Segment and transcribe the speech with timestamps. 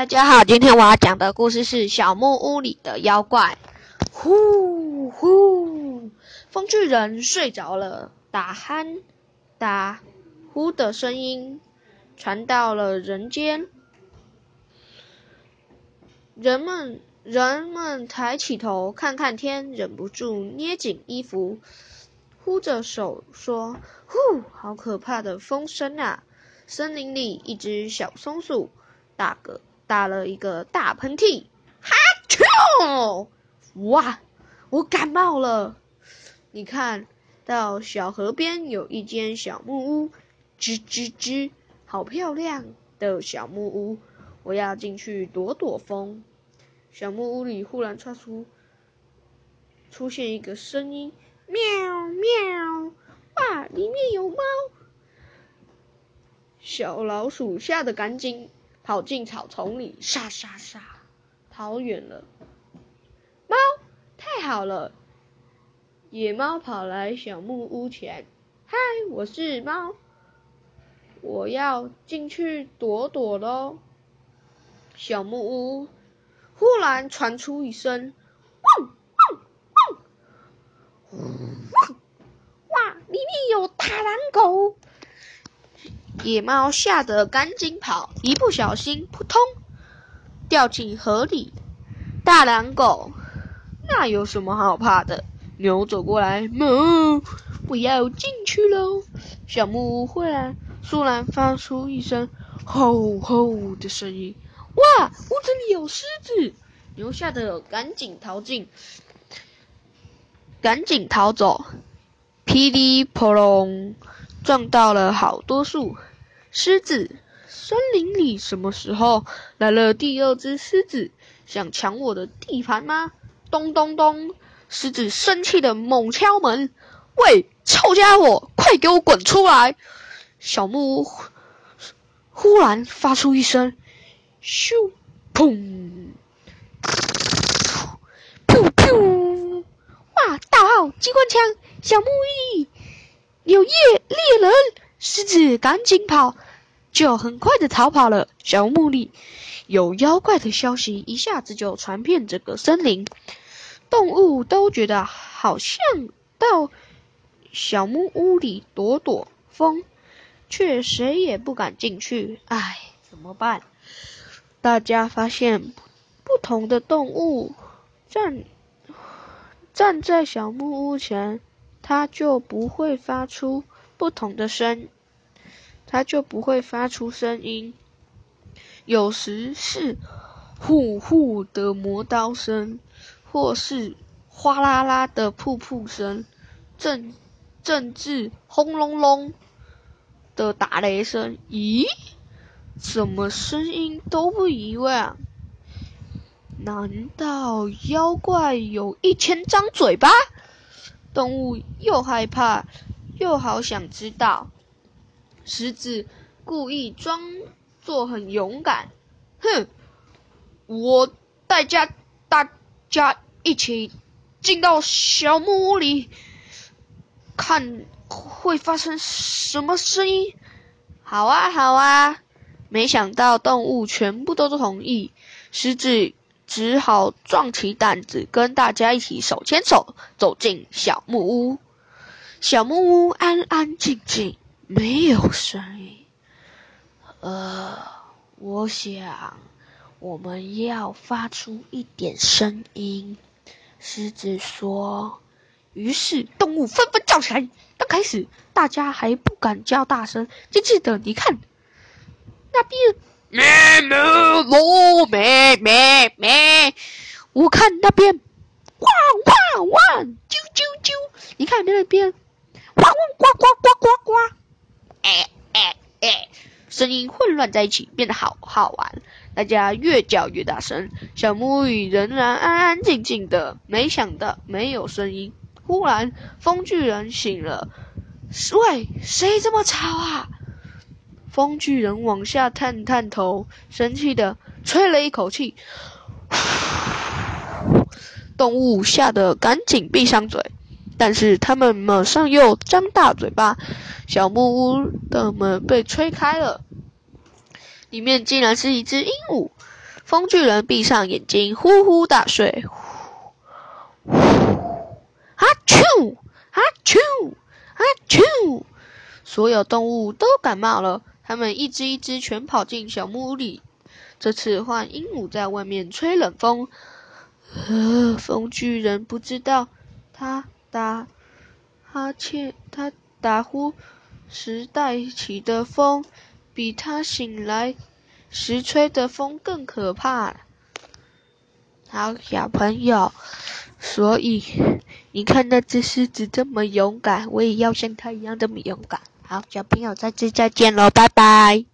[0.00, 3.58] 大家好，今天我要讲的故事是小木屋里的妖怪。
[4.10, 6.10] 呼呼，
[6.48, 9.02] 风巨人睡着了，打鼾、
[9.58, 10.00] 打
[10.54, 11.60] 呼的声音
[12.16, 13.66] 传到了人间。
[16.34, 21.58] 人们人们抬起头看看天，忍不住捏紧衣服，
[22.42, 23.76] 呼着手说
[24.08, 26.22] ：“呼，好可怕的风声啊！”
[26.66, 28.70] 森林里，一只小松鼠
[29.14, 29.60] 打个
[29.90, 31.46] 打了一个大喷嚏，
[31.80, 31.96] 哈
[32.28, 33.26] 啾！
[33.74, 34.20] 哇，
[34.70, 35.76] 我感冒了。
[36.52, 37.08] 你看
[37.44, 40.10] 到小河边有一间小木屋，
[40.60, 41.50] 吱吱吱，
[41.86, 42.66] 好漂亮
[43.00, 43.98] 的小木屋，
[44.44, 46.22] 我要进去躲躲风。
[46.92, 48.46] 小木屋里忽然传出
[49.90, 51.10] 出现一个声音，
[51.48, 51.60] 喵
[52.10, 52.92] 喵！
[53.34, 54.36] 哇，里面有猫。
[56.60, 58.48] 小老鼠吓得赶紧
[58.90, 60.82] 跑进草丛里，沙沙沙，
[61.48, 62.24] 跑远了。
[63.46, 63.56] 猫，
[64.18, 64.90] 太好了！
[66.10, 68.26] 野猫跑来小木屋前，
[68.66, 68.76] 嗨，
[69.12, 69.94] 我是猫，
[71.20, 73.78] 我要进去躲躲喽。
[74.96, 75.86] 小木屋
[76.56, 78.12] 忽然传出一声
[78.62, 79.40] 汪汪
[81.12, 81.22] 汪！
[82.70, 84.76] 哇，里面有大狼狗！
[86.24, 89.40] 野猫吓得赶紧跑，一不小心扑通
[90.48, 91.52] 掉进河里。
[92.24, 93.12] 大狼狗，
[93.88, 95.24] 那有什么好怕的？
[95.56, 97.22] 牛走过来，哞，
[97.68, 99.02] 我要进去喽。
[99.46, 102.28] 小木屋忽然突然发出一声
[102.64, 104.34] 吼吼的声音，
[104.74, 106.54] 哇，屋子里有狮子！
[106.96, 108.68] 牛吓得赶紧逃进，
[110.60, 111.64] 赶紧逃走，
[112.44, 113.94] 噼里啪隆，
[114.44, 115.96] 撞到了好多树。
[116.52, 117.14] 狮子，
[117.46, 119.24] 森林里什么时候
[119.56, 121.12] 来了第二只狮子？
[121.46, 123.12] 想抢我的地盘吗？
[123.52, 124.34] 咚咚咚！
[124.68, 126.72] 狮子生气的猛敲门
[127.14, 129.76] ：“喂，臭家伙，快给我滚出来！”
[130.40, 131.06] 小木屋
[132.30, 133.76] 忽然发出一声
[134.42, 134.90] “咻
[135.32, 136.08] 砰”，
[138.48, 139.64] 噗噗！
[140.14, 141.40] 哇，大号机关枪！
[141.80, 142.68] 小木屋里
[143.44, 143.70] 有猎
[144.08, 144.52] 猎人。
[145.02, 146.36] 狮子赶紧跑，
[146.92, 148.28] 就很快的逃跑了。
[148.44, 149.10] 小木里
[149.66, 153.06] 有妖怪的消息一下子就传遍整个森林，
[153.88, 155.78] 动物都觉得好像
[156.36, 156.70] 到
[157.50, 159.84] 小木屋里躲躲风，
[160.50, 162.38] 却谁也不敢进去。
[162.44, 162.78] 唉，
[163.08, 163.62] 怎么办？
[164.60, 165.72] 大家发现
[166.24, 167.54] 不同的动物
[168.10, 168.44] 站
[169.72, 171.40] 站在小木屋前，
[171.80, 173.64] 它就不会发出。
[174.00, 174.88] 不同的声，
[175.86, 177.74] 它就不会发出声音。
[178.86, 179.98] 有时是
[180.58, 182.78] 呼呼的磨刀声，
[183.30, 183.94] 或是
[184.26, 186.24] 哗啦啦的瀑布声，
[186.78, 187.12] 甚
[187.62, 189.34] 甚至轰隆隆
[190.34, 191.36] 的打雷声。
[191.50, 191.84] 咦，
[192.80, 195.18] 什么声音都不一样？
[196.56, 200.08] 难道妖怪有一千张嘴巴？
[201.12, 202.64] 动物又害怕。
[203.20, 204.48] 又好想知道，
[205.44, 206.06] 石子
[206.46, 207.20] 故意装
[207.82, 208.88] 作很勇敢，
[209.40, 209.68] 哼！
[210.64, 211.12] 我
[211.46, 211.92] 带家
[212.30, 212.50] 大
[212.88, 213.92] 家一起
[214.40, 216.08] 进到小木屋里，
[217.36, 220.34] 看会发生什么声音。
[221.02, 222.22] 好啊，好啊！
[222.70, 225.12] 没想到动物全部都同意，
[225.52, 226.14] 石子
[226.46, 231.58] 只好壮起胆子，跟大家一起手牵手走进小木屋。
[232.40, 236.06] 小木屋安安静静，没有声音。
[237.20, 237.78] 呃，
[238.38, 239.36] 我想
[239.98, 243.18] 我们要发出一点声音。
[243.78, 245.20] 狮子说。
[245.74, 247.46] 于是动物纷纷叫起来。
[247.76, 250.96] 刚开始大家还不敢叫大声，静静的。
[250.96, 251.38] 你看
[252.52, 252.96] 那边，
[253.28, 253.96] 咩咩
[254.44, 256.74] 咩咩咩咩，
[257.34, 258.18] 我看那边，
[258.78, 258.90] 汪
[259.58, 260.90] 汪汪，啾啾啾，
[261.36, 262.14] 你看那边。
[262.80, 262.86] 呱
[263.18, 264.12] 呱呱呱呱呱！
[265.02, 266.28] 哎哎哎！
[266.68, 269.02] 声音混乱在一起，变得好好玩。
[269.34, 273.58] 大家越叫越大声，小木屋仍然安安静静的。
[273.66, 275.32] 没想到没有声音。
[275.66, 277.68] 忽然，风巨人醒了。
[278.52, 280.28] 喂，谁这么吵啊？
[281.30, 285.54] 风巨人往下探探头，生气的吹了一口气。
[288.36, 290.50] 动物吓得赶紧闭上嘴。
[291.00, 293.56] 但是他们马上又张大嘴巴，
[294.06, 296.60] 小木屋的门被吹开了，
[297.88, 299.50] 里面竟然是一只鹦鹉。
[300.04, 302.66] 风巨人闭上眼睛，呼呼大睡。
[304.04, 306.16] 呼，啊啾，
[306.50, 306.98] 啊啾，
[307.30, 308.62] 啊啾！
[309.24, 313.62] 所有动物都感冒了，他们一只一只全跑进小木屋里。
[314.18, 316.68] 这次换鹦鹉在外面吹冷风。
[317.68, 319.68] 呃，风巨人不知道，
[320.12, 321.06] 他打
[321.82, 323.74] 哈欠，他打呼
[324.28, 326.04] 时带起的风，
[326.54, 327.74] 比他醒来
[328.30, 330.34] 时吹的风更可怕。
[331.88, 333.12] 好，小朋友，
[333.80, 334.44] 所以
[335.10, 339.00] 你看那只狮子这么勇敢，我也要像它一样这么勇敢。
[339.22, 341.69] 好，小朋友，再次再见喽，拜拜。